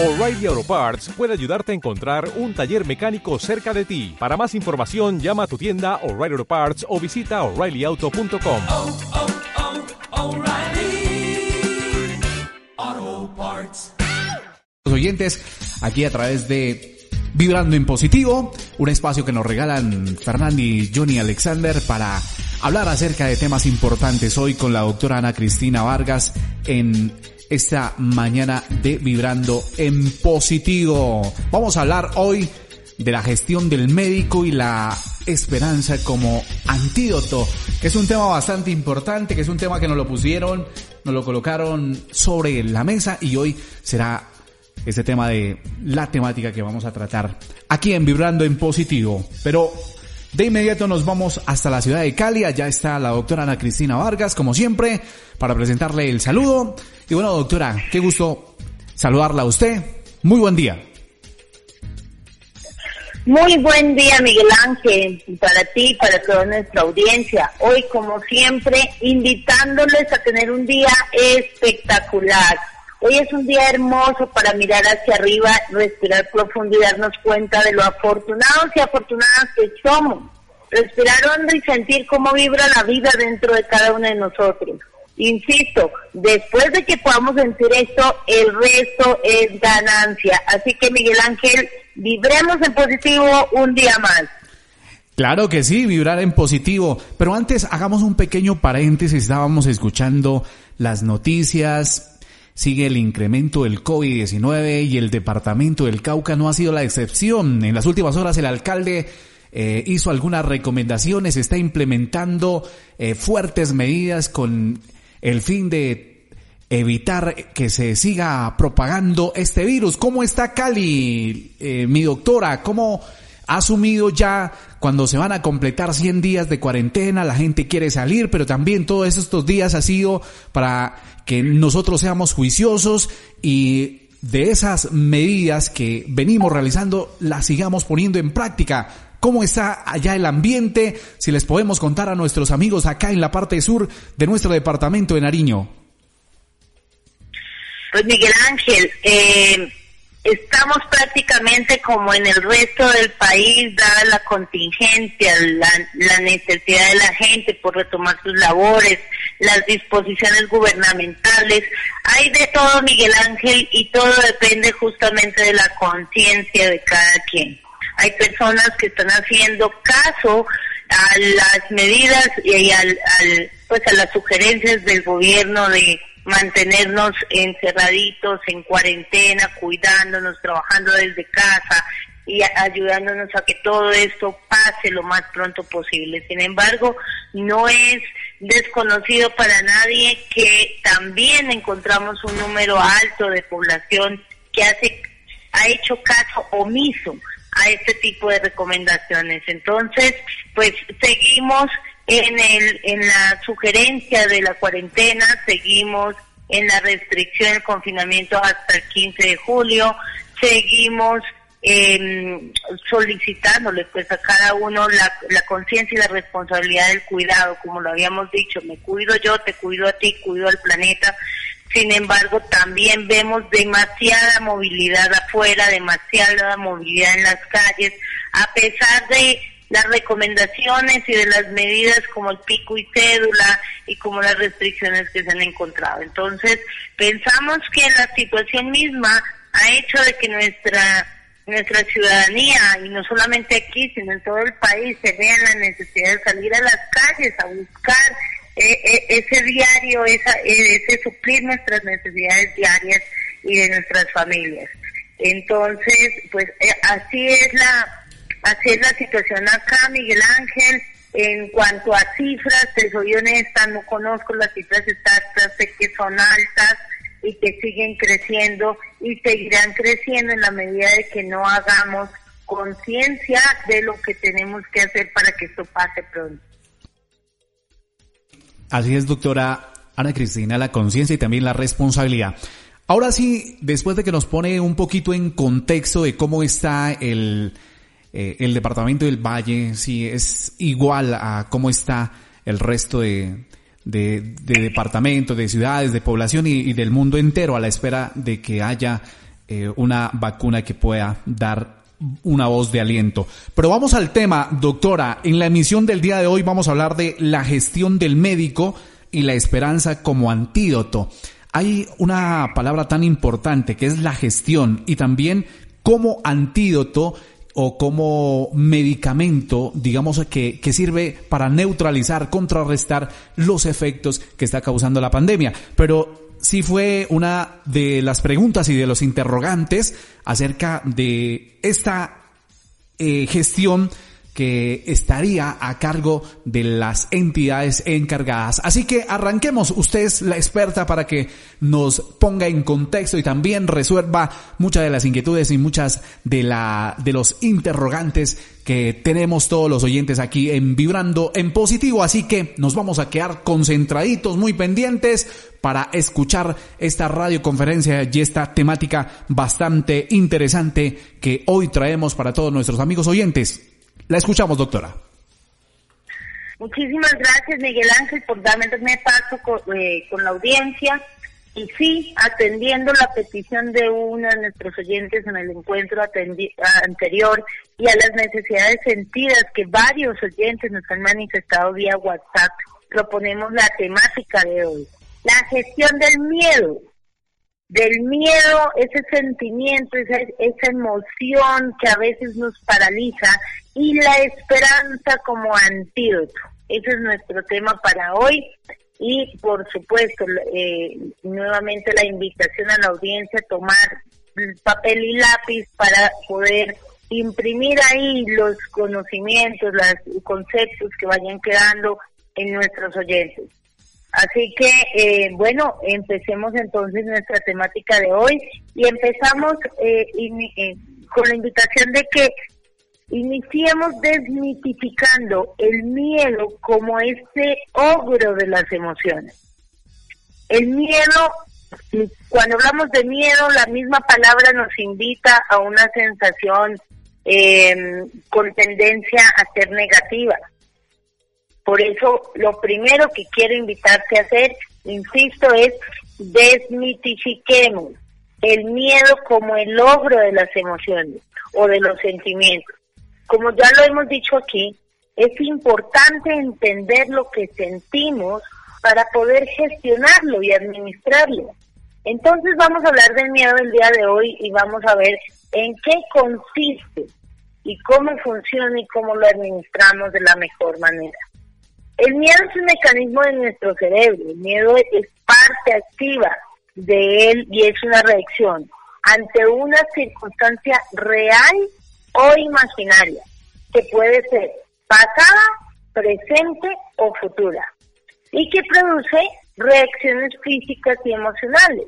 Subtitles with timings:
[0.00, 4.14] O'Reilly Auto Parts puede ayudarte a encontrar un taller mecánico cerca de ti.
[4.16, 8.62] Para más información, llama a tu tienda O'Reilly Auto Parts o visita oreillyauto.com.
[8.68, 8.96] oh,
[10.12, 11.50] oh, O'Reilly
[12.76, 13.94] Auto Parts.
[14.84, 15.42] Los oyentes
[15.82, 21.18] aquí a través de Vibrando en Positivo, un espacio que nos regalan Fernando y Johnny
[21.18, 22.22] Alexander para
[22.62, 26.34] hablar acerca de temas importantes hoy con la doctora Ana Cristina Vargas
[26.66, 27.12] en
[27.48, 31.32] esta mañana de Vibrando en Positivo.
[31.50, 32.48] Vamos a hablar hoy
[32.98, 37.46] de la gestión del médico y la esperanza como antídoto,
[37.80, 40.66] que es un tema bastante importante, que es un tema que nos lo pusieron,
[41.04, 44.28] nos lo colocaron sobre la mesa y hoy será
[44.84, 49.26] este tema de la temática que vamos a tratar aquí en Vibrando en Positivo.
[49.42, 49.72] Pero
[50.32, 52.44] de inmediato nos vamos hasta la ciudad de Cali.
[52.44, 55.00] Allá está la doctora Ana Cristina Vargas, como siempre,
[55.38, 56.76] para presentarle el saludo.
[57.08, 58.54] Y bueno, doctora, qué gusto
[58.94, 59.82] saludarla a usted.
[60.22, 60.78] Muy buen día.
[63.24, 67.50] Muy buen día, Miguel Ángel, para ti para toda nuestra audiencia.
[67.60, 72.58] Hoy, como siempre, invitándoles a tener un día espectacular.
[73.00, 77.72] Hoy es un día hermoso para mirar hacia arriba, respirar profundo y darnos cuenta de
[77.72, 80.22] lo afortunados y afortunadas que somos.
[80.70, 84.78] Respirar hondo y sentir cómo vibra la vida dentro de cada uno de nosotros.
[85.18, 90.40] Insisto, después de que podamos sentir esto, el resto es ganancia.
[90.46, 94.22] Así que Miguel Ángel, vibremos en positivo un día más.
[95.16, 96.98] Claro que sí, vibrar en positivo.
[97.16, 99.24] Pero antes hagamos un pequeño paréntesis.
[99.24, 100.44] Estábamos escuchando
[100.78, 102.20] las noticias.
[102.54, 107.64] Sigue el incremento del COVID-19 y el departamento del Cauca no ha sido la excepción.
[107.64, 109.08] En las últimas horas el alcalde
[109.50, 114.78] eh, hizo algunas recomendaciones, está implementando eh, fuertes medidas con
[115.20, 116.28] el fin de
[116.70, 119.96] evitar que se siga propagando este virus.
[119.96, 122.62] ¿Cómo está Cali, eh, mi doctora?
[122.62, 123.00] ¿Cómo
[123.46, 127.24] ha asumido ya cuando se van a completar 100 días de cuarentena?
[127.24, 130.20] La gente quiere salir, pero también todos estos días ha sido
[130.52, 133.10] para que nosotros seamos juiciosos
[133.42, 139.07] y de esas medidas que venimos realizando las sigamos poniendo en práctica.
[139.20, 141.00] ¿Cómo está allá el ambiente?
[141.18, 145.14] Si les podemos contar a nuestros amigos acá en la parte sur de nuestro departamento
[145.14, 145.68] de Nariño.
[147.90, 149.72] Pues Miguel Ángel, eh,
[150.22, 156.96] estamos prácticamente como en el resto del país, dada la contingencia, la, la, necesidad de
[156.96, 158.98] la gente por retomar sus labores,
[159.40, 161.64] las disposiciones gubernamentales.
[162.04, 167.58] Hay de todo, Miguel Ángel, y todo depende justamente de la conciencia de cada quien.
[167.98, 170.46] Hay personas que están haciendo caso
[170.88, 172.88] a las medidas y al,
[173.20, 181.24] al, pues a las sugerencias del gobierno de mantenernos encerraditos en cuarentena, cuidándonos, trabajando desde
[181.24, 181.84] casa
[182.24, 186.24] y ayudándonos a que todo esto pase lo más pronto posible.
[186.28, 186.96] Sin embargo,
[187.32, 188.00] no es
[188.38, 194.22] desconocido para nadie que también encontramos un número alto de población
[194.52, 195.02] que hace
[195.50, 197.16] ha hecho caso omiso
[197.52, 199.42] a este tipo de recomendaciones.
[199.46, 200.14] Entonces,
[200.54, 201.66] pues seguimos
[202.06, 206.14] en, el, en la sugerencia de la cuarentena, seguimos
[206.48, 209.94] en la restricción del confinamiento hasta el 15 de julio,
[210.40, 211.22] seguimos
[211.60, 212.52] eh,
[212.88, 217.90] solicitándole pues a cada uno la, la conciencia y la responsabilidad del cuidado, como lo
[217.90, 221.14] habíamos dicho, me cuido yo, te cuido a ti, cuido al planeta.
[221.72, 227.92] Sin embargo, también vemos demasiada movilidad afuera, demasiada movilidad en las calles,
[228.32, 229.40] a pesar de
[229.70, 235.10] las recomendaciones y de las medidas como el pico y cédula y como las restricciones
[235.10, 236.02] que se han encontrado.
[236.02, 236.58] Entonces,
[236.96, 241.14] pensamos que la situación misma ha hecho de que nuestra
[241.48, 246.12] nuestra ciudadanía, y no solamente aquí, sino en todo el país, se vea la necesidad
[246.12, 248.16] de salir a las calles a buscar
[248.58, 253.02] ese diario, esa, eh, ese suplir nuestras necesidades diarias
[253.42, 254.68] y de nuestras familias.
[255.18, 256.46] Entonces, pues
[256.82, 258.04] así es la
[258.42, 260.82] así es la situación acá, Miguel Ángel.
[261.14, 266.12] En cuanto a cifras, te soy honesta, no conozco las cifras exactas, sé que son
[266.12, 266.76] altas
[267.22, 272.10] y que siguen creciendo y seguirán creciendo en la medida de que no hagamos
[272.44, 276.42] conciencia de lo que tenemos que hacer para que esto pase pronto.
[278.70, 282.36] Así es, doctora Ana Cristina, la conciencia y también la responsabilidad.
[282.86, 287.52] Ahora sí, después de que nos pone un poquito en contexto de cómo está el,
[288.12, 292.12] eh, el departamento del Valle, si es igual a cómo está
[292.44, 293.44] el resto de,
[293.84, 298.40] de, de departamentos, de ciudades, de población y, del mundo entero a la espera de
[298.40, 299.02] que haya
[299.48, 301.77] eh, una vacuna que pueda dar
[302.22, 303.26] una voz de aliento.
[303.54, 305.18] Pero vamos al tema, doctora.
[305.24, 308.74] En la emisión del día de hoy vamos a hablar de la gestión del médico
[309.10, 311.08] y la esperanza como antídoto.
[311.52, 315.46] Hay una palabra tan importante que es la gestión y también
[315.82, 317.14] como antídoto
[317.54, 325.00] o como medicamento, digamos, que, que sirve para neutralizar, contrarrestar los efectos que está causando
[325.00, 325.52] la pandemia.
[325.74, 329.94] Pero sí fue una de las preguntas y de los interrogantes
[330.24, 332.24] acerca de esta
[332.98, 333.90] eh, gestión
[334.38, 338.60] que estaría a cargo de las entidades encargadas.
[338.62, 339.72] Así que arranquemos.
[339.74, 344.90] Usted es la experta para que nos ponga en contexto y también resuelva muchas de
[344.90, 350.52] las inquietudes y muchas de la, de los interrogantes que tenemos todos los oyentes aquí
[350.52, 352.04] en Vibrando en Positivo.
[352.04, 355.26] Así que nos vamos a quedar concentraditos, muy pendientes
[355.60, 362.78] para escuchar esta radioconferencia y esta temática bastante interesante que hoy traemos para todos nuestros
[362.78, 363.77] amigos oyentes.
[364.08, 364.94] La escuchamos, doctora.
[366.58, 368.66] Muchísimas gracias, Miguel Ángel, por darme
[369.04, 371.00] paso con, eh, con la audiencia.
[371.54, 376.00] Y sí, atendiendo la petición de uno de nuestros oyentes en el encuentro
[376.84, 377.44] anterior
[377.76, 382.52] y a las necesidades sentidas que varios oyentes nos han manifestado vía WhatsApp,
[382.88, 384.86] proponemos la temática de hoy.
[385.24, 386.78] La gestión del miedo.
[387.68, 393.28] Del miedo, ese sentimiento, esa, esa emoción que a veces nos paraliza
[393.78, 396.32] y la esperanza como antídoto.
[396.68, 398.44] Ese es nuestro tema para hoy
[398.98, 404.02] y por supuesto eh, nuevamente la invitación a la audiencia a tomar
[404.64, 406.76] papel y lápiz para poder
[407.10, 411.98] imprimir ahí los conocimientos, los conceptos que vayan quedando
[412.34, 413.44] en nuestros oyentes.
[414.12, 418.38] Así que, eh, bueno, empecemos entonces nuestra temática de hoy
[418.74, 420.06] y empezamos eh,
[420.56, 420.74] eh
[421.14, 422.28] con la invitación de que
[423.10, 429.34] Iniciemos desmitificando el miedo como ese ogro de las emociones.
[430.50, 431.32] El miedo,
[432.28, 436.78] cuando hablamos de miedo, la misma palabra nos invita a una sensación
[437.24, 440.36] em, con tendencia a ser negativa.
[441.64, 444.54] Por eso, lo primero que quiero invitarte a hacer,
[444.84, 445.72] insisto, es
[446.18, 447.92] desmitifiquemos
[448.42, 451.22] el miedo como el ogro de las emociones
[451.54, 452.77] o de los sentimientos
[453.28, 454.76] como ya lo hemos dicho aquí,
[455.14, 458.42] es importante entender lo que sentimos
[458.82, 461.50] para poder gestionarlo y administrarlo.
[462.04, 465.18] Entonces vamos a hablar del miedo el día de hoy y vamos a ver
[465.52, 467.06] en qué consiste
[467.64, 471.18] y cómo funciona y cómo lo administramos de la mejor manera.
[471.98, 476.34] El miedo es un mecanismo de nuestro cerebro, el miedo es parte activa
[476.76, 478.70] de él y es una reacción
[479.02, 481.56] ante una circunstancia real
[482.18, 483.22] o imaginaria,
[483.72, 484.50] que puede ser
[484.88, 485.42] pasada,
[485.92, 487.64] presente o futura,
[488.32, 489.20] y que produce
[489.56, 491.86] reacciones físicas y emocionales.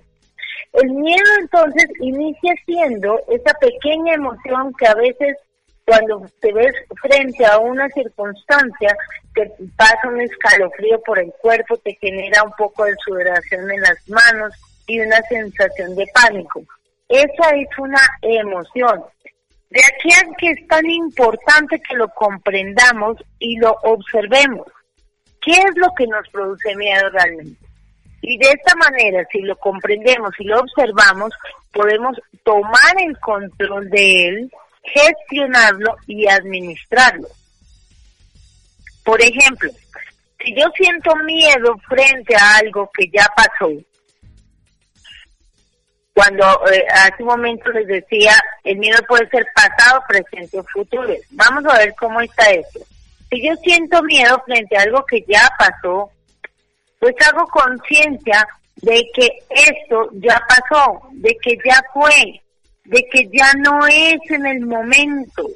[0.73, 5.37] El miedo entonces inicia siendo esa pequeña emoción que a veces
[5.85, 8.97] cuando te ves frente a una circunstancia
[9.35, 14.09] te pasa un escalofrío por el cuerpo, te genera un poco de sudoración en las
[14.09, 14.55] manos
[14.87, 16.63] y una sensación de pánico.
[17.09, 19.03] Esa es una emoción.
[19.71, 24.67] De aquí a que es tan importante que lo comprendamos y lo observemos.
[25.41, 27.65] ¿Qué es lo que nos produce miedo realmente?
[28.23, 31.33] Y de esta manera, si lo comprendemos y lo observamos,
[31.73, 37.29] podemos tomar el control de él, gestionarlo y administrarlo.
[39.05, 39.71] Por ejemplo,
[40.45, 43.71] si yo siento miedo frente a algo que ya pasó,
[46.21, 51.15] cuando eh, hace un momento les decía, el miedo puede ser pasado, presente o futuro.
[51.31, 52.81] Vamos a ver cómo está esto.
[53.31, 56.11] Si yo siento miedo frente a algo que ya pasó,
[56.99, 58.47] pues hago conciencia
[58.83, 62.43] de que esto ya pasó, de que ya fue,
[62.85, 65.49] de que ya no es en el momento.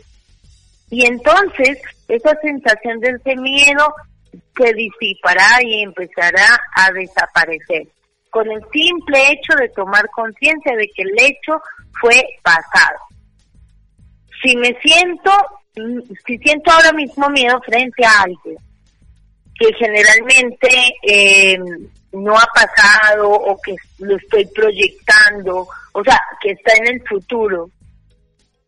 [0.89, 1.79] Y entonces
[2.09, 3.95] esa sensación de ese miedo
[4.57, 7.87] se disipará y empezará a desaparecer
[8.35, 11.63] con el simple hecho de tomar conciencia de que el hecho
[12.01, 12.99] fue pasado.
[14.43, 15.31] Si me siento,
[16.27, 18.61] si siento ahora mismo miedo frente a algo
[19.57, 20.69] que generalmente
[21.07, 21.57] eh,
[22.11, 27.71] no ha pasado o que lo estoy proyectando, o sea, que está en el futuro,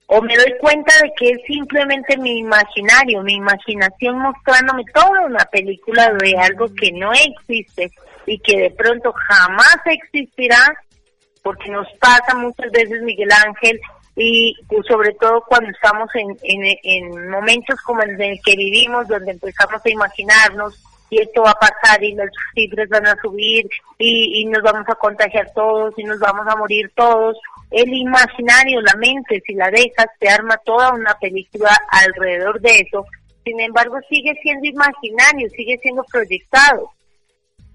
[0.07, 5.45] o me doy cuenta de que es simplemente mi imaginario, mi imaginación mostrándome toda una
[5.47, 7.91] película de algo que no existe
[8.27, 10.59] y que de pronto jamás existirá,
[11.43, 13.81] porque nos pasa muchas veces, Miguel Ángel,
[14.17, 14.55] y
[14.89, 19.91] sobre todo cuando estamos en, en, en momentos como el que vivimos, donde empezamos a
[19.91, 23.67] imaginarnos y esto va a pasar y las cifras van a subir
[23.99, 27.37] y, y nos vamos a contagiar todos y nos vamos a morir todos.
[27.71, 33.05] El imaginario, la mente, si la dejas, te arma toda una película alrededor de eso.
[33.45, 36.91] Sin embargo, sigue siendo imaginario, sigue siendo proyectado.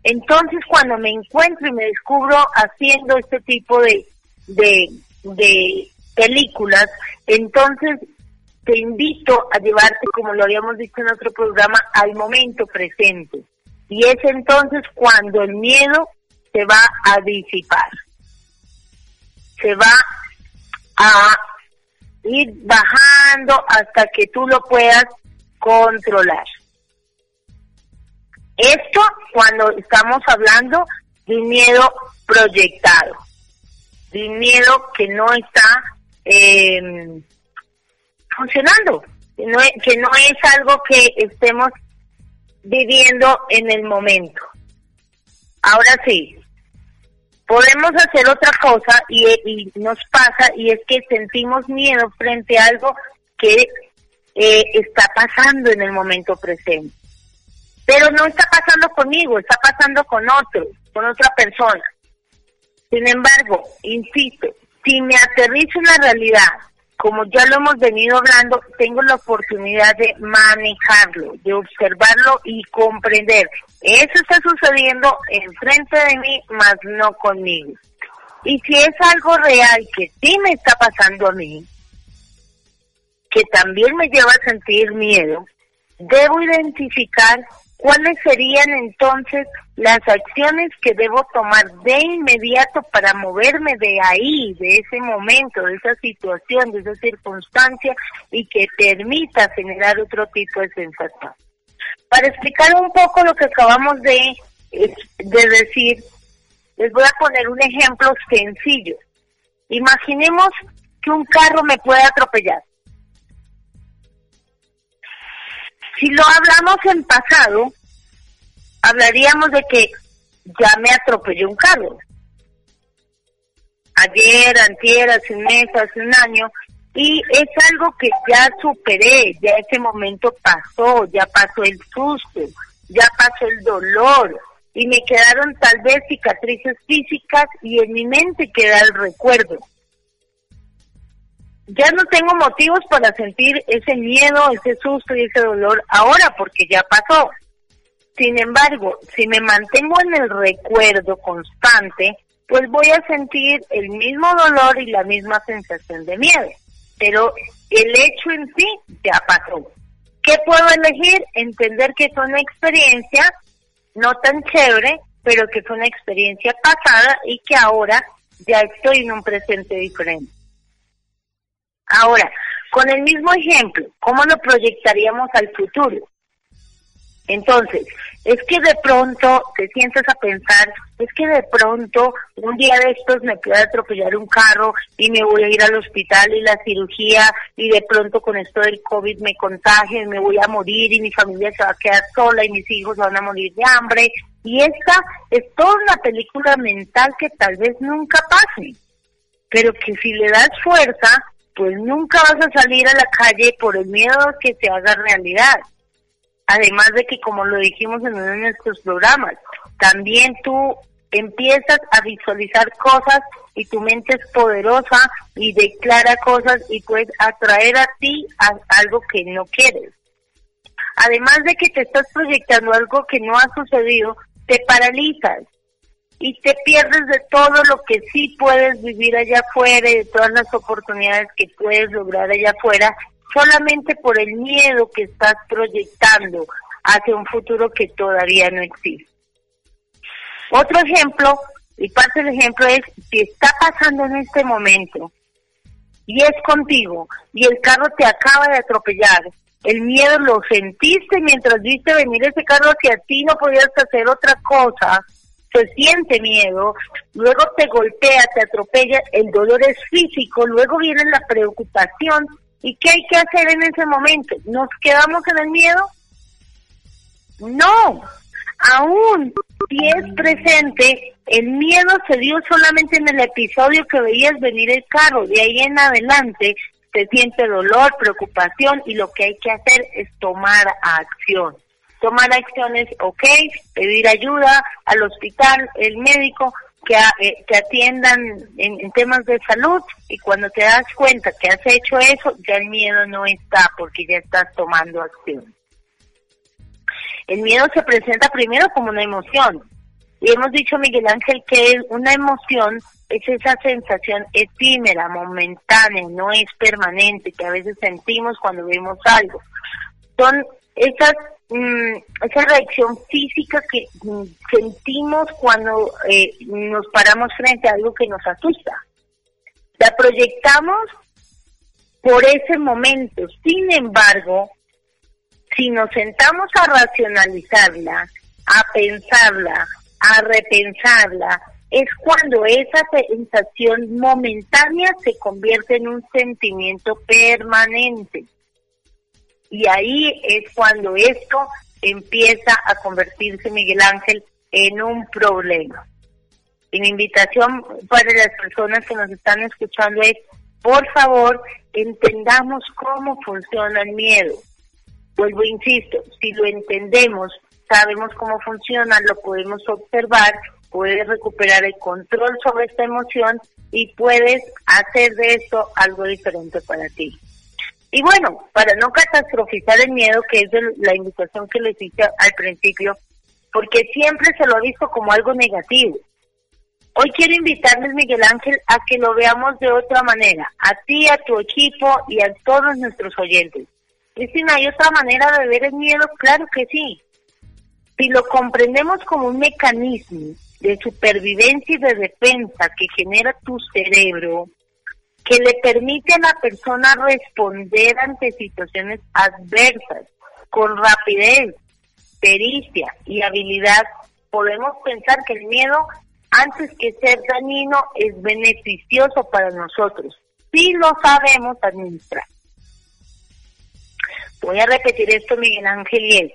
[0.03, 4.05] Entonces, cuando me encuentro y me descubro haciendo este tipo de,
[4.47, 4.87] de,
[5.23, 6.87] de películas,
[7.27, 7.99] entonces
[8.63, 13.41] te invito a llevarte, como lo habíamos dicho en otro programa, al momento presente.
[13.89, 16.07] Y es entonces cuando el miedo
[16.53, 17.89] se va a disipar.
[19.61, 19.93] Se va
[20.97, 21.35] a
[22.23, 25.05] ir bajando hasta que tú lo puedas
[25.59, 26.45] controlar.
[28.61, 29.01] Esto
[29.33, 30.85] cuando estamos hablando
[31.25, 31.91] de miedo
[32.27, 33.15] proyectado,
[34.11, 35.83] de miedo que no está
[36.25, 36.79] eh,
[38.37, 39.03] funcionando,
[39.35, 39.47] que
[39.97, 41.69] no, es, algo que estemos
[42.63, 44.41] viviendo en el momento.
[45.63, 46.35] Ahora sí,
[47.47, 52.67] podemos hacer otra cosa y, y nos pasa y es que sentimos miedo frente a
[52.67, 52.95] algo
[53.39, 53.65] que
[54.35, 57.00] eh, está pasando en el momento presente.
[57.91, 61.83] Pero no está pasando conmigo, está pasando con otro, con otra persona.
[62.89, 64.47] Sin embargo, insisto,
[64.85, 66.47] si me aterrizo en la realidad,
[66.95, 73.49] como ya lo hemos venido hablando, tengo la oportunidad de manejarlo, de observarlo y comprender.
[73.81, 77.73] Eso está sucediendo enfrente de mí, más no conmigo.
[78.45, 81.65] Y si es algo real que sí me está pasando a mí,
[83.29, 85.45] que también me lleva a sentir miedo,
[85.99, 87.37] debo identificar
[87.81, 94.77] cuáles serían entonces las acciones que debo tomar de inmediato para moverme de ahí, de
[94.77, 97.95] ese momento, de esa situación, de esa circunstancia
[98.29, 101.33] y que permita generar otro tipo de sensación.
[102.07, 104.35] Para explicar un poco lo que acabamos de,
[105.17, 106.03] de decir,
[106.77, 108.95] les voy a poner un ejemplo sencillo.
[109.69, 110.49] Imaginemos
[111.01, 112.61] que un carro me puede atropellar.
[116.01, 117.71] Si lo hablamos en pasado,
[118.81, 119.91] hablaríamos de que
[120.59, 121.95] ya me atropelló un carro.
[123.97, 126.49] Ayer, antier, hace un mes, hace un año,
[126.95, 132.51] y es algo que ya superé, ya ese momento pasó, ya pasó el susto,
[132.89, 134.41] ya pasó el dolor,
[134.73, 139.59] y me quedaron tal vez cicatrices físicas y en mi mente queda el recuerdo.
[141.67, 146.65] Ya no tengo motivos para sentir ese miedo, ese susto y ese dolor ahora porque
[146.69, 147.29] ya pasó.
[148.17, 154.27] Sin embargo, si me mantengo en el recuerdo constante, pues voy a sentir el mismo
[154.35, 156.49] dolor y la misma sensación de miedo.
[156.99, 157.33] Pero
[157.69, 158.67] el hecho en sí
[159.03, 159.71] ya pasó.
[160.21, 161.23] ¿Qué puedo elegir?
[161.33, 163.33] Entender que fue una experiencia
[163.95, 168.03] no tan chévere, pero que fue una experiencia pasada y que ahora
[168.47, 170.31] ya estoy en un presente diferente.
[171.99, 172.29] Ahora,
[172.71, 176.07] con el mismo ejemplo, ¿cómo lo proyectaríamos al futuro?
[177.27, 177.85] Entonces,
[178.25, 182.91] es que de pronto te sientas a pensar, es que de pronto un día de
[182.91, 186.57] estos me puede atropellar un carro y me voy a ir al hospital y la
[186.63, 187.23] cirugía
[187.55, 191.01] y de pronto con esto del COVID me contagio y me voy a morir y
[191.01, 194.11] mi familia se va a quedar sola y mis hijos van a morir de hambre.
[194.43, 198.73] Y esta es toda una película mental que tal vez nunca pase,
[199.49, 201.23] pero que si le das fuerza,
[201.55, 205.59] pues nunca vas a salir a la calle por el miedo que se haga realidad.
[206.47, 209.35] Además de que, como lo dijimos en uno de nuestros programas,
[209.79, 210.75] también tú
[211.11, 213.21] empiezas a visualizar cosas
[213.55, 218.25] y tu mente es poderosa y declara cosas y puedes atraer a ti
[218.79, 219.93] algo que no quieres.
[220.95, 224.15] Además de que te estás proyectando algo que no ha sucedido,
[224.45, 225.43] te paralizas
[226.21, 230.29] y te pierdes de todo lo que sí puedes vivir allá afuera y de todas
[230.31, 232.95] las oportunidades que puedes lograr allá afuera
[233.33, 236.45] solamente por el miedo que estás proyectando
[236.83, 239.09] hacia un futuro que todavía no existe.
[240.51, 241.39] Otro ejemplo,
[241.77, 245.11] y parte del ejemplo es, si está pasando en este momento
[246.05, 249.23] y es contigo y el carro te acaba de atropellar,
[249.63, 254.35] el miedo lo sentiste mientras viste venir ese carro hacia ti, no podías hacer otra
[254.43, 255.03] cosa,
[255.53, 256.73] se siente miedo,
[257.13, 262.25] luego te golpea, te atropella, el dolor es físico, luego viene la preocupación
[262.61, 264.35] ¿Y qué hay que hacer en ese momento?
[264.45, 265.85] ¿Nos quedamos en el miedo?
[267.39, 268.03] No.
[268.73, 269.33] aún
[269.67, 274.85] si es presente, el miedo se dio solamente en el episodio que veías venir el
[274.87, 275.25] carro.
[275.25, 276.55] De ahí en adelante
[276.93, 281.55] se siente dolor, preocupación y lo que hay que hacer es tomar acción.
[282.01, 283.23] Tomar acciones, ok,
[283.73, 286.53] pedir ayuda al hospital, el médico,
[286.83, 288.19] que, eh, que atiendan
[288.57, 292.55] en, en, temas de salud y cuando te das cuenta que has hecho eso, ya
[292.55, 295.53] el miedo no está porque ya estás tomando acción.
[297.27, 299.61] El miedo se presenta primero como una emoción.
[300.19, 302.79] Y hemos dicho, Miguel Ángel, que una emoción
[303.09, 309.41] es esa sensación efímera, momentánea, no es permanente, que a veces sentimos cuando vemos algo.
[310.17, 311.13] Son esas
[311.49, 318.07] mm, esa reacción física que mm, sentimos cuando eh, nos paramos frente a algo que
[318.07, 318.71] nos asusta.
[319.77, 320.89] La proyectamos
[322.01, 323.23] por ese momento.
[323.43, 324.49] Sin embargo,
[325.55, 328.07] si nos sentamos a racionalizarla,
[328.47, 329.67] a pensarla,
[329.99, 338.25] a repensarla, es cuando esa sensación momentánea se convierte en un sentimiento permanente.
[339.51, 341.37] Y ahí es cuando esto
[341.81, 345.85] empieza a convertirse, Miguel Ángel, en un problema.
[346.71, 350.13] Mi invitación para las personas que nos están escuchando es,
[350.61, 351.41] por favor,
[351.73, 354.35] entendamos cómo funciona el miedo.
[355.17, 357.29] Vuelvo, insisto, si lo entendemos,
[357.69, 360.33] sabemos cómo funciona, lo podemos observar,
[360.69, 363.37] puedes recuperar el control sobre esta emoción
[363.73, 367.19] y puedes hacer de esto algo diferente para ti.
[367.91, 372.31] Y bueno, para no catastrofizar el miedo, que es la invitación que les hice al
[372.37, 372.97] principio,
[373.51, 375.97] porque siempre se lo ha visto como algo negativo.
[376.93, 381.17] Hoy quiero invitarles, Miguel Ángel, a que lo veamos de otra manera, a ti, a
[381.17, 383.67] tu equipo y a todos nuestros oyentes.
[384.13, 386.05] Cristina, ¿hay otra manera de ver el miedo?
[386.17, 387.01] Claro que sí.
[387.97, 394.47] Si lo comprendemos como un mecanismo de supervivencia y de defensa que genera tu cerebro,
[395.23, 400.07] que le permite a la persona responder ante situaciones adversas
[400.49, 401.55] con rapidez,
[402.19, 403.83] pericia y habilidad,
[404.29, 405.77] podemos pensar que el miedo,
[406.31, 410.19] antes que ser dañino, es beneficioso para nosotros,
[410.51, 412.25] si lo sabemos administrar.
[414.41, 416.31] Voy a repetir esto, Miguel Ángel, y es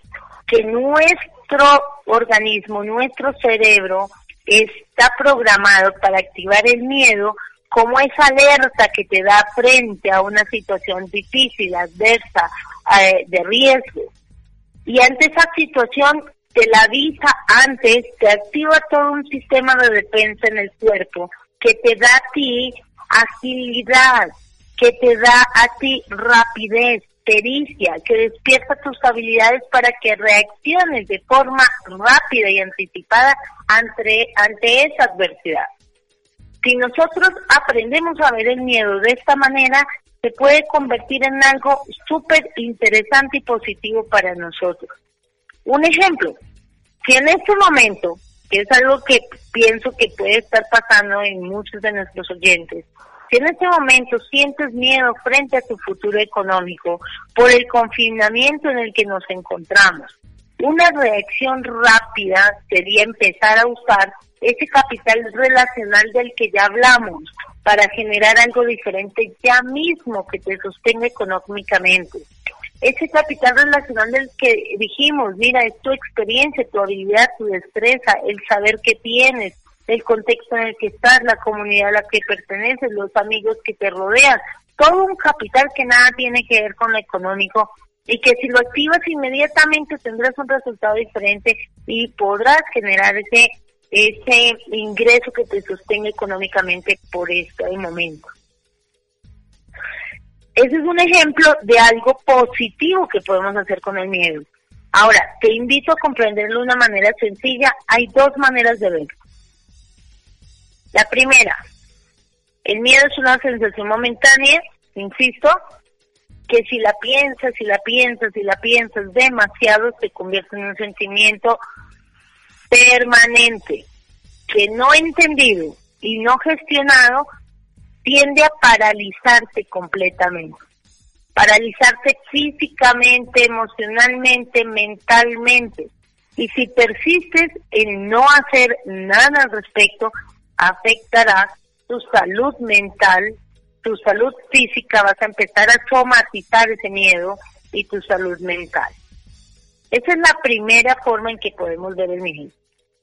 [0.46, 1.66] que nuestro
[2.06, 4.08] organismo, nuestro cerebro,
[4.46, 7.34] está programado para activar el miedo
[7.68, 12.50] como esa alerta que te da frente a una situación difícil, adversa,
[13.00, 14.02] eh, de riesgo.
[14.84, 20.46] Y ante esa situación te la avisa antes, te activa todo un sistema de defensa
[20.48, 22.72] en el cuerpo que te da a ti
[23.08, 24.28] agilidad,
[24.76, 31.18] que te da a ti rapidez, pericia, que despierta tus habilidades para que reacciones de
[31.26, 35.66] forma rápida y anticipada ante, ante esa adversidad.
[36.66, 39.86] Si nosotros aprendemos a ver el miedo de esta manera,
[40.20, 44.90] se puede convertir en algo súper interesante y positivo para nosotros.
[45.64, 46.34] Un ejemplo,
[47.06, 48.16] si en este momento,
[48.50, 49.20] que es algo que
[49.52, 52.84] pienso que puede estar pasando en muchos de nuestros oyentes,
[53.30, 56.98] si en este momento sientes miedo frente a tu futuro económico
[57.32, 60.18] por el confinamiento en el que nos encontramos,
[60.64, 67.22] una reacción rápida sería empezar a usar ese capital relacional del que ya hablamos
[67.62, 72.18] para generar algo diferente ya mismo que te sostenga económicamente.
[72.80, 78.36] Ese capital relacional del que dijimos, mira, es tu experiencia, tu habilidad, tu destreza, el
[78.48, 79.54] saber que tienes,
[79.86, 83.74] el contexto en el que estás, la comunidad a la que perteneces, los amigos que
[83.74, 84.38] te rodean,
[84.76, 87.70] todo un capital que nada tiene que ver con lo económico
[88.06, 93.48] y que si lo activas inmediatamente tendrás un resultado diferente y podrás generar ese
[93.96, 98.28] ese ingreso que te sostenga económicamente por este momento.
[100.54, 104.42] Ese es un ejemplo de algo positivo que podemos hacer con el miedo.
[104.92, 107.74] Ahora, te invito a comprenderlo de una manera sencilla.
[107.86, 109.16] Hay dos maneras de verlo.
[110.92, 111.56] La primera,
[112.64, 114.60] el miedo es una sensación momentánea,
[114.94, 115.50] insisto,
[116.48, 120.76] que si la piensas, si la piensas, si la piensas demasiado, se convierte en un
[120.76, 121.58] sentimiento
[122.68, 123.84] permanente,
[124.46, 127.26] que no entendido y no gestionado,
[128.02, 130.56] tiende a paralizarse completamente.
[131.34, 135.88] Paralizarse físicamente, emocionalmente, mentalmente.
[136.36, 140.10] Y si persistes en no hacer nada al respecto,
[140.56, 141.50] afectará
[141.88, 143.34] tu salud mental,
[143.82, 147.36] tu salud física, vas a empezar a somatizar ese miedo
[147.72, 148.92] y tu salud mental.
[149.90, 152.50] Esa es la primera forma en que podemos ver el miedo.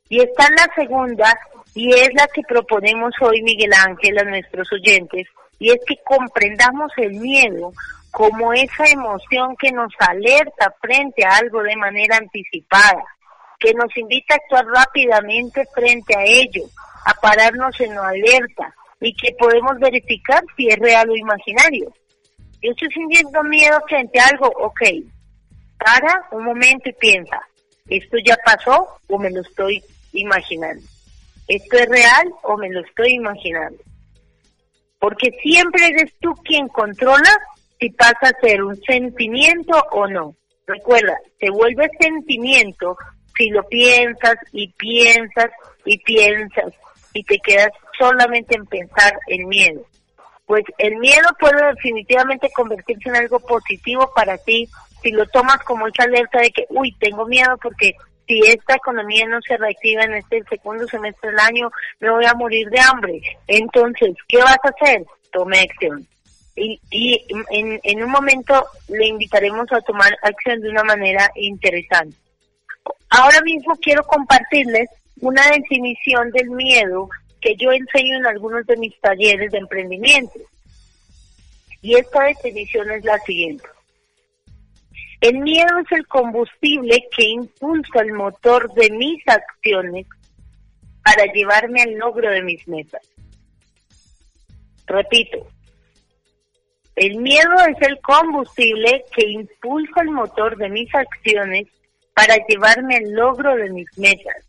[0.10, 1.34] Y está la segunda,
[1.74, 5.28] y es la que proponemos hoy Miguel Ángel a nuestros oyentes,
[5.60, 7.72] y es que comprendamos el miedo
[8.12, 13.04] como esa emoción que nos alerta frente a algo de manera anticipada,
[13.60, 16.64] que nos invita a actuar rápidamente frente a ello,
[17.06, 21.92] a pararnos en la alerta y que podemos verificar si es real o imaginario.
[22.62, 24.82] Yo estoy sintiendo miedo frente a algo, ok,
[25.84, 27.42] para un momento y piensa,
[27.88, 30.86] ¿esto ya pasó o me lo estoy imaginando?
[31.48, 33.78] ¿Esto es real o me lo estoy imaginando?
[35.00, 37.38] Porque siempre eres tú quien controla
[37.80, 40.36] si pasa a ser un sentimiento o no.
[40.66, 42.96] Recuerda, se vuelve sentimiento
[43.38, 45.50] si lo piensas y piensas
[45.84, 46.74] y piensas
[47.14, 49.86] y te quedas solamente en pensar el miedo.
[50.46, 54.70] Pues el miedo puede definitivamente convertirse en algo positivo para ti
[55.04, 57.94] si lo tomas como esa alerta de que, uy, tengo miedo porque
[58.28, 62.34] si esta economía no se reactiva en este segundo semestre del año, me voy a
[62.34, 63.22] morir de hambre.
[63.48, 65.06] Entonces, ¿qué vas a hacer?
[65.32, 66.08] Tome acción.
[66.56, 72.16] Y, y en, en un momento le invitaremos a tomar acción de una manera interesante.
[73.10, 74.90] Ahora mismo quiero compartirles
[75.20, 77.10] una definición del miedo
[77.42, 80.40] que yo enseño en algunos de mis talleres de emprendimiento.
[81.82, 83.66] Y esta definición es la siguiente.
[85.24, 90.06] El miedo es el combustible que impulsa el motor de mis acciones
[91.02, 93.08] para llevarme al logro de mis metas.
[94.86, 95.48] Repito,
[96.98, 101.68] el miedo es el combustible que impulsa el motor de mis acciones
[102.14, 104.46] para llevarme al logro de mis metas.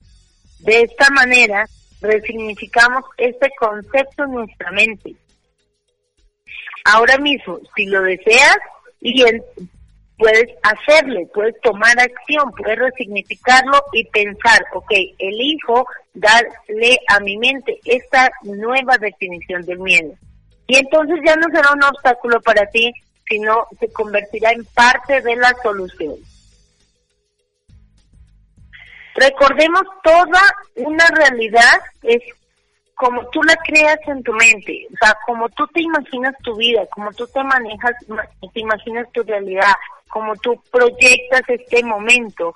[0.58, 1.66] De esta manera,
[2.00, 5.14] resignificamos este concepto en nuestra mente.
[6.84, 8.58] Ahora mismo, si lo deseas,
[9.00, 9.22] y
[10.18, 17.78] puedes hacerlo, puedes tomar acción, puedes resignificarlo y pensar, ok, elijo darle a mi mente
[17.84, 20.14] esta nueva definición del miedo.
[20.66, 22.92] Y entonces ya no será un obstáculo para ti,
[23.28, 26.14] sino se convertirá en parte de la solución.
[29.14, 30.42] Recordemos toda
[30.76, 32.20] una realidad es
[32.94, 36.86] como tú la creas en tu mente, o sea, como tú te imaginas tu vida,
[36.94, 37.92] como tú te manejas,
[38.52, 39.72] te imaginas tu realidad,
[40.14, 42.54] como tú proyectas este momento,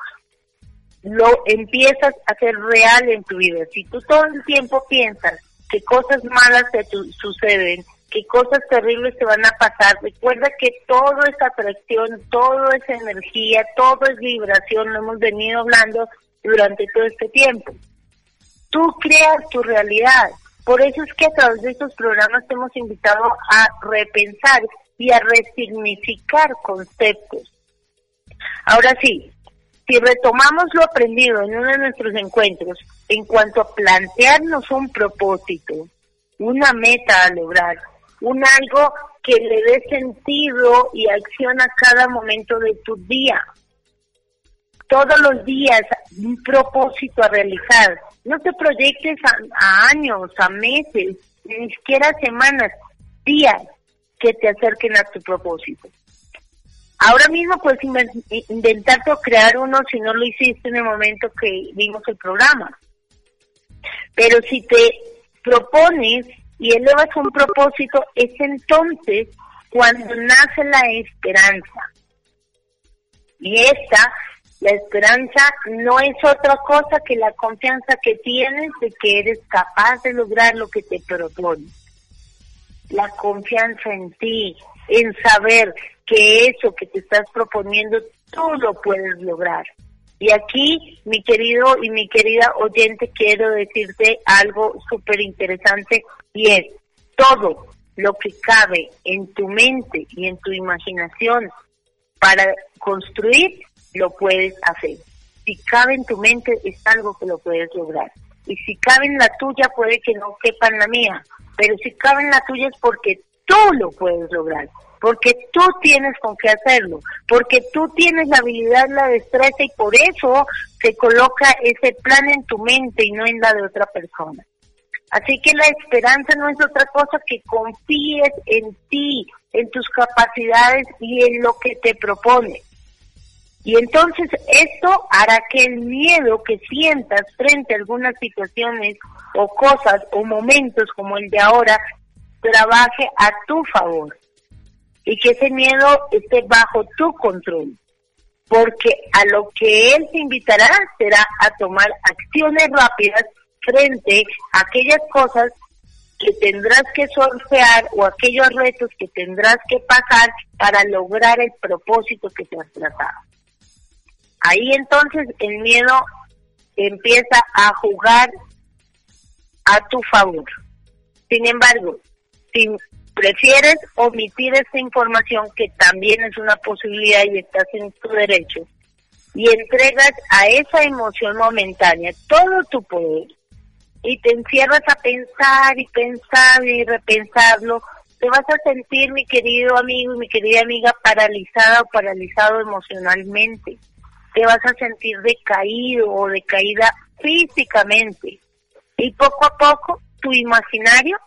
[1.03, 3.65] lo empiezas a hacer real en tu vida.
[3.73, 9.25] Si tú todo el tiempo piensas que cosas malas te suceden, que cosas terribles te
[9.25, 15.01] van a pasar, recuerda que todo es atracción, todo es energía, todo es vibración, lo
[15.01, 16.09] hemos venido hablando
[16.45, 17.75] durante todo este tiempo.
[18.71, 20.31] Tú creas tu realidad.
[20.65, 24.63] Por eso es que a través de estos programas te hemos invitado a repensar
[24.99, 27.53] y a resignificar conceptos.
[28.67, 29.31] Ahora sí,
[29.87, 35.89] si retomamos lo aprendido en uno de nuestros encuentros en cuanto a plantearnos un propósito,
[36.39, 37.79] una meta a lograr,
[38.21, 43.43] un algo que le dé sentido y acción a cada momento de tu día,
[44.89, 45.83] todos los días
[46.19, 48.01] un propósito a realizar.
[48.25, 52.73] No te proyectes a, años, a meses, ni siquiera semanas,
[53.25, 53.63] días
[54.19, 55.89] que te acerquen a tu propósito.
[56.99, 57.81] Ahora mismo puedes
[58.49, 62.77] inventarte o crear uno si no lo hiciste en el momento que vimos el programa.
[64.15, 64.91] Pero si te
[65.45, 66.27] propones
[66.59, 69.29] y elevas un propósito, es entonces
[69.71, 71.81] cuando nace la esperanza.
[73.39, 74.13] Y esta
[74.61, 80.03] la esperanza no es otra cosa que la confianza que tienes de que eres capaz
[80.03, 81.88] de lograr lo que te propones.
[82.91, 84.57] La confianza en ti,
[84.89, 85.75] en saber
[86.07, 87.99] que eso que te estás proponiendo
[88.31, 89.67] tú lo puedes lograr.
[90.19, 96.67] Y aquí, mi querido y mi querida oyente, quiero decirte algo súper interesante y es
[97.17, 101.51] todo lo que cabe en tu mente y en tu imaginación
[102.21, 103.61] para construir
[103.95, 104.97] lo puedes hacer.
[105.45, 108.11] Si cabe en tu mente, es algo que lo puedes lograr.
[108.47, 111.25] Y si cabe en la tuya, puede que no quepa en la mía.
[111.59, 114.69] Pero si cabe en la tuya es porque tú lo puedes lograr.
[115.01, 117.01] Porque tú tienes con qué hacerlo.
[117.27, 120.47] Porque tú tienes la habilidad, la destreza y por eso
[120.81, 124.45] se coloca ese plan en tu mente y no en la de otra persona.
[125.11, 130.87] Así que la esperanza no es otra cosa que confíes en ti, en tus capacidades
[131.01, 132.63] y en lo que te propones.
[133.69, 138.97] Y entonces esto hará que el miedo que sientas frente a algunas situaciones
[139.35, 141.79] o cosas o momentos como el de ahora
[142.41, 144.17] trabaje a tu favor
[145.05, 147.77] y que ese miedo esté bajo tu control.
[148.49, 153.25] porque a lo que él te invitará será a tomar acciones rápidas
[153.61, 154.23] frente
[154.55, 155.53] a aquellas cosas
[156.19, 162.31] que tendrás que sortear o aquellos retos que tendrás que pasar para lograr el propósito
[162.31, 163.28] que te has tratado.
[164.41, 166.01] Ahí entonces el miedo
[166.77, 168.31] empieza a jugar
[169.65, 170.45] a tu favor.
[171.29, 171.99] Sin embargo,
[172.53, 172.69] si
[173.15, 178.61] prefieres omitir esta información, que también es una posibilidad y estás en tu derecho,
[179.35, 183.29] y entregas a esa emoción momentánea todo tu poder,
[184.03, 187.83] y te encierras a pensar y pensar y repensarlo,
[188.21, 193.79] te vas a sentir, mi querido amigo y mi querida amiga, paralizada o paralizado emocionalmente.
[194.39, 198.39] Te vas a sentir decaído o decaída físicamente.
[198.97, 201.19] Y poco a poco tu imaginario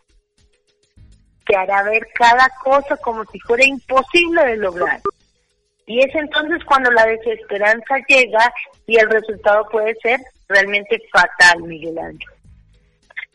[1.45, 5.01] te hará ver cada cosa como si fuera imposible de lograr.
[5.85, 8.53] Y es entonces cuando la desesperanza llega
[8.87, 12.29] y el resultado puede ser realmente fatal, Miguel Ángel.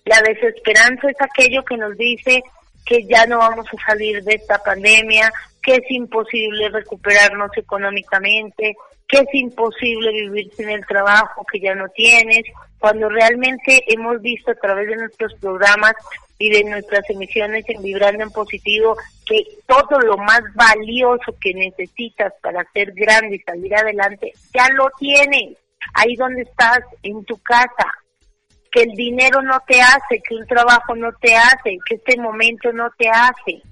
[0.06, 2.42] La desesperanza es aquello que nos dice
[2.86, 5.30] que ya no vamos a salir de esta pandemia,
[5.62, 8.74] que es imposible recuperarnos económicamente,
[9.08, 12.42] que es imposible vivir sin el trabajo que ya no tienes,
[12.78, 15.94] cuando realmente hemos visto a través de nuestros programas
[16.38, 22.32] y de nuestras emisiones en Vibrando en Positivo que todo lo más valioso que necesitas
[22.42, 25.56] para ser grande y salir adelante, ya lo tienes,
[25.94, 27.86] ahí donde estás, en tu casa,
[28.70, 32.72] que el dinero no te hace, que un trabajo no te hace, que este momento
[32.72, 33.62] no te hace,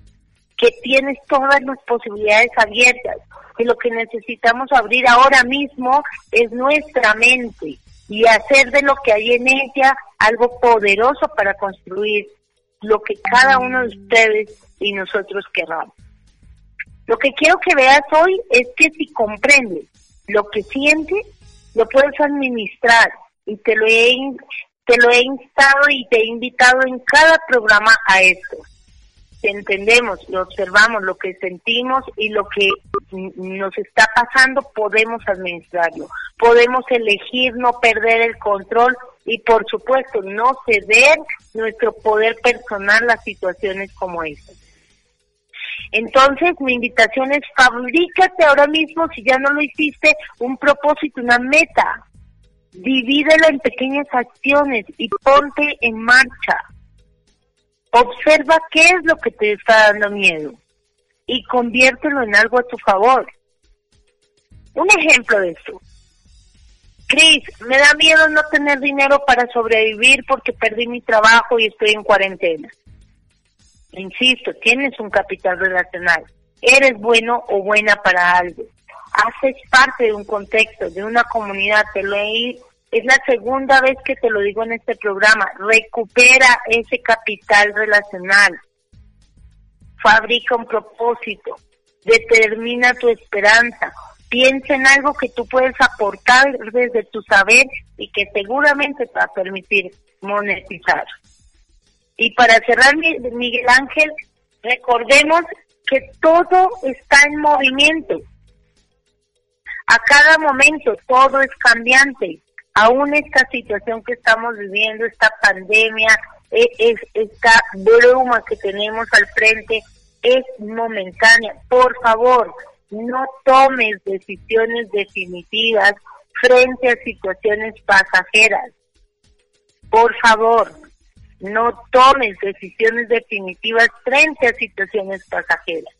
[0.64, 3.16] que tienes todas las posibilidades abiertas,
[3.56, 9.12] que lo que necesitamos abrir ahora mismo es nuestra mente y hacer de lo que
[9.12, 12.26] hay en ella algo poderoso para construir
[12.80, 15.94] lo que cada uno de ustedes y nosotros queramos.
[17.06, 19.84] Lo que quiero que veas hoy es que si comprendes
[20.28, 21.26] lo que sientes,
[21.74, 23.12] lo puedes administrar
[23.44, 24.14] y te lo he
[24.86, 28.56] te lo he instado y te he invitado en cada programa a esto.
[29.48, 32.68] Entendemos, lo observamos, lo que sentimos y lo que
[33.10, 36.08] nos está pasando, podemos administrarlo.
[36.38, 41.18] Podemos elegir no perder el control y, por supuesto, no ceder
[41.54, 44.56] nuestro poder personal a situaciones como estas.
[45.92, 51.38] Entonces, mi invitación es fabrícate ahora mismo, si ya no lo hiciste, un propósito, una
[51.38, 52.04] meta
[52.74, 56.58] Divídelo en pequeñas acciones y ponte en marcha.
[57.94, 60.52] Observa qué es lo que te está dando miedo
[61.26, 63.26] y conviértelo en algo a tu favor.
[64.74, 65.80] Un ejemplo de esto.
[67.06, 71.90] Cris, me da miedo no tener dinero para sobrevivir porque perdí mi trabajo y estoy
[71.90, 72.68] en cuarentena.
[73.92, 76.24] Insisto, tienes un capital relacional.
[76.60, 78.64] Eres bueno o buena para algo
[79.14, 82.58] haces parte de un contexto, de una comunidad, te lo he,
[82.94, 88.56] es la segunda vez que te lo digo en este programa, recupera ese capital relacional,
[90.00, 91.56] fabrica un propósito,
[92.04, 93.92] determina tu esperanza,
[94.28, 97.66] piensa en algo que tú puedes aportar desde tu saber
[97.98, 101.04] y que seguramente te va a permitir monetizar.
[102.16, 104.12] Y para cerrar, Miguel Ángel,
[104.62, 105.42] recordemos
[105.84, 108.20] que todo está en movimiento.
[109.88, 112.43] A cada momento todo es cambiante.
[112.74, 116.18] Aún esta situación que estamos viviendo, esta pandemia,
[116.50, 119.80] e, es, esta bruma que tenemos al frente,
[120.22, 121.54] es momentánea.
[121.68, 122.52] Por favor,
[122.90, 125.94] no tomes decisiones definitivas
[126.40, 128.72] frente a situaciones pasajeras.
[129.90, 130.72] Por favor,
[131.40, 135.94] no tomes decisiones definitivas frente a situaciones pasajeras.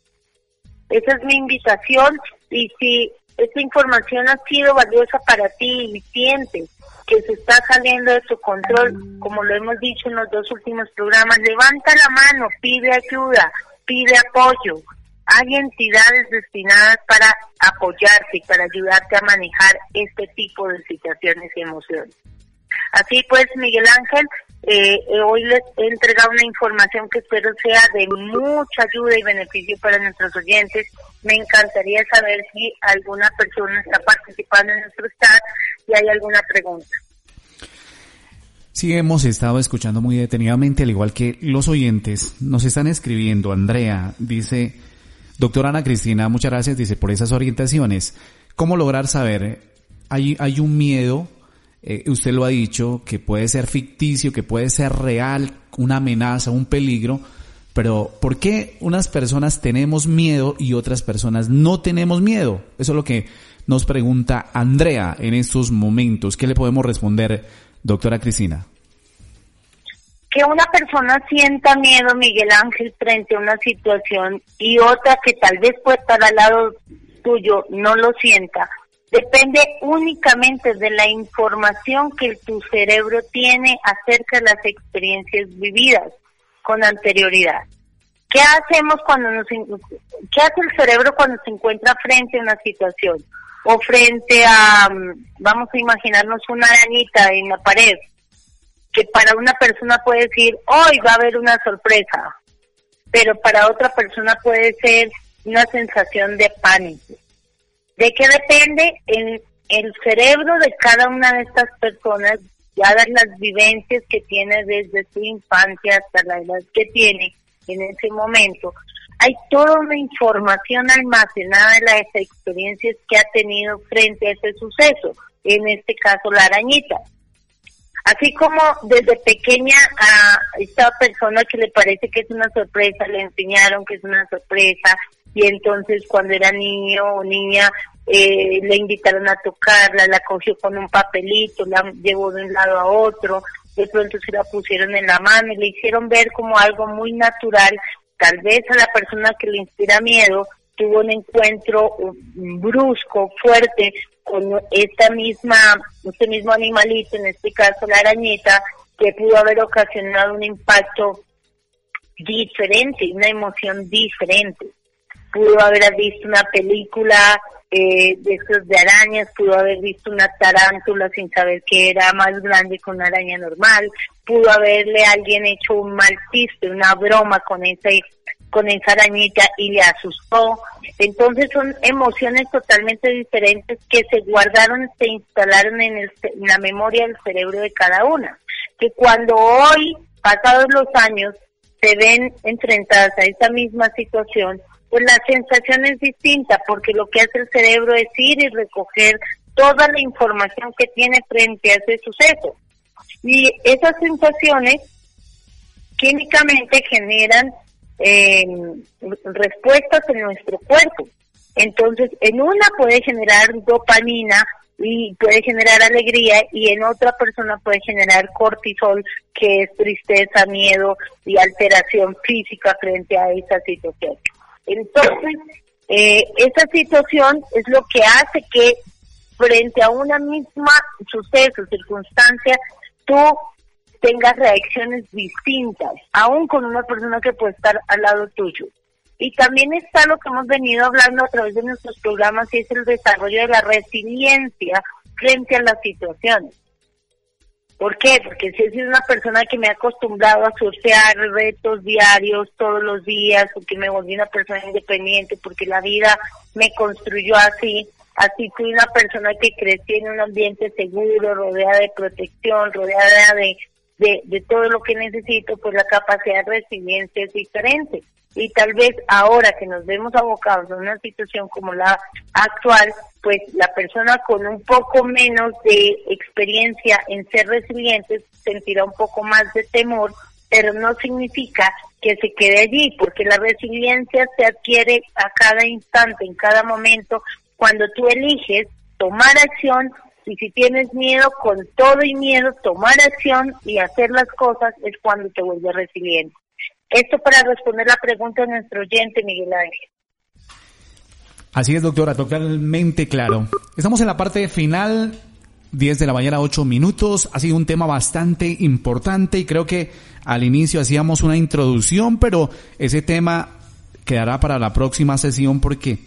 [0.89, 2.17] Esa es mi invitación
[2.49, 6.69] y si esta información ha sido valiosa para ti y sientes
[7.05, 10.89] que se está saliendo de tu control, como lo hemos dicho en los dos últimos
[10.95, 13.51] programas, levanta la mano, pide ayuda,
[13.85, 14.81] pide apoyo.
[15.27, 21.61] Hay entidades destinadas para apoyarte y para ayudarte a manejar este tipo de situaciones y
[21.61, 22.15] emociones.
[22.95, 24.25] Así pues, Miguel Ángel,
[24.63, 29.21] eh, eh, hoy les he entregado una información que espero sea de mucha ayuda y
[29.21, 30.87] beneficio para nuestros oyentes.
[31.21, 35.41] Me encantaría saber si alguna persona está participando en nuestro chat
[35.89, 36.87] y hay alguna pregunta.
[38.71, 42.41] Sí, hemos estado escuchando muy detenidamente, al igual que los oyentes.
[42.41, 43.51] Nos están escribiendo.
[43.51, 44.73] Andrea dice,
[45.37, 48.15] doctora Ana Cristina, muchas gracias, dice, por esas orientaciones.
[48.55, 49.59] ¿Cómo lograr saber?
[50.07, 51.27] Hay, hay un miedo
[51.85, 56.51] eh, usted lo ha dicho, que puede ser ficticio, que puede ser real, una amenaza,
[56.51, 57.19] un peligro,
[57.73, 62.61] pero ¿por qué unas personas tenemos miedo y otras personas no tenemos miedo?
[62.79, 63.27] Eso es lo que
[63.67, 66.37] nos pregunta Andrea en estos momentos.
[66.37, 67.45] ¿Qué le podemos responder,
[67.83, 68.65] doctora Cristina?
[70.35, 75.57] que una persona sienta miedo, Miguel Ángel, frente a una situación y otra que tal
[75.59, 76.75] vez pueda estar al lado
[77.23, 78.69] tuyo no lo sienta,
[79.15, 86.11] depende únicamente de la información que tu cerebro tiene acerca de las experiencias vividas
[86.61, 87.63] con anterioridad.
[88.29, 93.17] ¿Qué hacemos cuando nos qué hace el cerebro cuando se encuentra frente a una situación
[93.63, 97.95] o frente a mm, vamos a imaginarnos una arañita en la pared?
[98.95, 102.33] que para una persona puede decir, hoy va a haber una sorpresa,
[103.11, 105.09] pero para otra persona puede ser
[105.43, 107.13] una sensación de pánico.
[107.97, 109.01] ¿De qué depende?
[109.07, 112.39] En el cerebro de cada una de estas personas,
[112.75, 117.33] ya las vivencias que tiene desde su infancia hasta la edad que tiene
[117.67, 118.73] en ese momento,
[119.19, 125.15] hay toda una información almacenada de las experiencias que ha tenido frente a ese suceso,
[125.43, 126.95] en este caso la arañita.
[128.03, 133.21] Así como desde pequeña a esta persona que le parece que es una sorpresa, le
[133.21, 134.95] enseñaron que es una sorpresa
[135.35, 137.69] y entonces cuando era niño o niña
[138.07, 142.79] eh, le invitaron a tocarla, la cogió con un papelito, la llevó de un lado
[142.79, 143.43] a otro,
[143.75, 147.13] de pronto se la pusieron en la mano y le hicieron ver como algo muy
[147.13, 147.77] natural,
[148.17, 151.95] tal vez a la persona que le inspira miedo tuvo un encuentro
[152.35, 153.93] brusco, fuerte
[154.23, 155.57] con esta misma,
[156.03, 158.61] este mismo animalito, en este caso la arañita,
[158.97, 161.19] que pudo haber ocasionado un impacto
[162.17, 164.67] diferente, una emoción diferente.
[165.35, 171.09] Pudo haber visto una película eh, de estos de arañas, pudo haber visto una tarántula
[171.09, 173.89] sin saber que era más grande que una araña normal,
[174.25, 177.99] pudo haberle alguien hecho un mal chiste, una broma con ese
[178.49, 180.57] con esa arañita y le asustó.
[180.97, 187.05] Entonces son emociones totalmente diferentes que se guardaron, se instalaron en, el, en la memoria
[187.05, 188.39] del cerebro de cada una.
[188.79, 191.35] Que cuando hoy, pasados los años,
[191.81, 194.61] se ven enfrentadas a esa misma situación,
[194.95, 199.19] pues la sensación es distinta porque lo que hace el cerebro es ir y recoger
[199.53, 202.55] toda la información que tiene frente a ese suceso.
[203.21, 204.77] Y esas sensaciones
[205.97, 207.51] químicamente generan
[207.99, 208.45] eh,
[209.25, 211.09] respuestas en nuestro cuerpo.
[211.57, 217.81] Entonces, en una puede generar dopamina y puede generar alegría y en otra persona puede
[217.81, 219.03] generar cortisol,
[219.33, 224.15] que es tristeza, miedo y alteración física frente a esa situación.
[224.65, 225.35] Entonces,
[225.87, 228.73] eh, esa situación es lo que hace que
[229.37, 230.71] frente a una misma
[231.09, 232.57] suceso, circunstancia,
[233.05, 233.15] tú
[234.01, 238.65] tengas reacciones distintas, aún con una persona que puede estar al lado tuyo.
[239.17, 242.71] Y también está lo que hemos venido hablando a través de nuestros programas y es
[242.71, 244.83] el desarrollo de la resiliencia
[245.15, 246.53] frente a las situaciones.
[247.77, 248.19] ¿Por qué?
[248.23, 253.03] Porque si es una persona que me ha acostumbrado a surfear retos diarios todos los
[253.03, 256.17] días, o que me volví una persona independiente, porque la vida
[256.53, 261.91] me construyó así, así fui una persona que crecí en un ambiente seguro, rodeada de
[261.93, 263.57] protección, rodeada de
[263.97, 268.03] de, de todo lo que necesito, pues la capacidad de resiliencia es diferente.
[268.35, 271.97] Y tal vez ahora que nos vemos abocados a una situación como la
[272.33, 278.91] actual, pues la persona con un poco menos de experiencia en ser resiliente sentirá un
[278.91, 280.13] poco más de temor,
[280.49, 286.25] pero no significa que se quede allí, porque la resiliencia se adquiere a cada instante,
[286.25, 287.23] en cada momento,
[287.55, 289.91] cuando tú eliges tomar acción
[290.25, 294.93] y si tienes miedo, con todo y miedo, tomar acción y hacer las cosas es
[295.01, 296.35] cuando te vuelves resiliente.
[296.89, 299.89] Esto para responder la pregunta de nuestro oyente, Miguel Ángel.
[301.53, 303.47] Así es, doctora, totalmente claro.
[303.77, 305.13] Estamos en la parte final,
[305.71, 307.29] 10 de la mañana, 8 minutos.
[307.31, 309.91] Ha sido un tema bastante importante y creo que
[310.25, 313.49] al inicio hacíamos una introducción, pero ese tema
[314.03, 315.99] quedará para la próxima sesión porque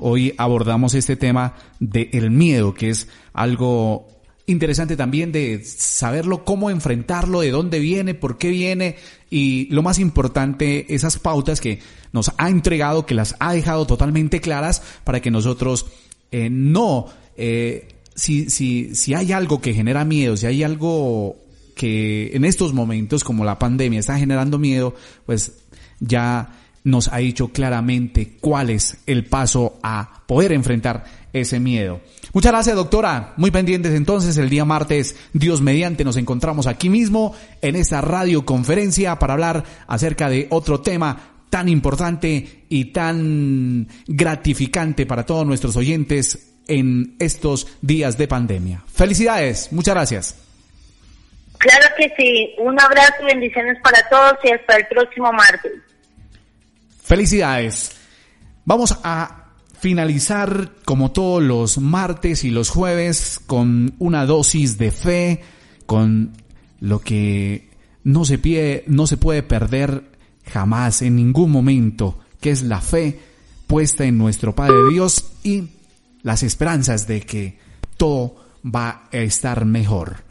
[0.00, 4.08] Hoy abordamos este tema del miedo, que es algo
[4.46, 8.96] interesante también de saberlo, cómo enfrentarlo, de dónde viene, por qué viene
[9.30, 11.80] y lo más importante, esas pautas que
[12.12, 15.86] nos ha entregado, que las ha dejado totalmente claras para que nosotros
[16.32, 17.06] eh, no,
[17.36, 21.36] eh, si, si, si hay algo que genera miedo, si hay algo
[21.74, 24.94] que en estos momentos como la pandemia está generando miedo,
[25.26, 25.52] pues
[26.00, 32.00] ya nos ha dicho claramente cuál es el paso a poder enfrentar ese miedo.
[32.32, 33.34] Muchas gracias, doctora.
[33.36, 39.18] Muy pendientes entonces, el día martes, Dios mediante, nos encontramos aquí mismo en esta radioconferencia
[39.18, 46.50] para hablar acerca de otro tema tan importante y tan gratificante para todos nuestros oyentes
[46.68, 48.82] en estos días de pandemia.
[48.92, 50.36] Felicidades, muchas gracias.
[51.58, 52.54] Claro que sí.
[52.58, 55.72] Un abrazo y bendiciones para todos y hasta el próximo martes.
[57.02, 57.92] Felicidades.
[58.64, 59.40] Vamos a
[59.78, 65.40] finalizar como todos los martes y los jueves con una dosis de fe,
[65.86, 66.32] con
[66.80, 67.70] lo que
[68.04, 70.04] no se, pie, no se puede perder
[70.44, 73.18] jamás, en ningún momento, que es la fe
[73.66, 75.68] puesta en nuestro Padre Dios y
[76.22, 77.58] las esperanzas de que
[77.96, 80.24] todo va a estar mejor.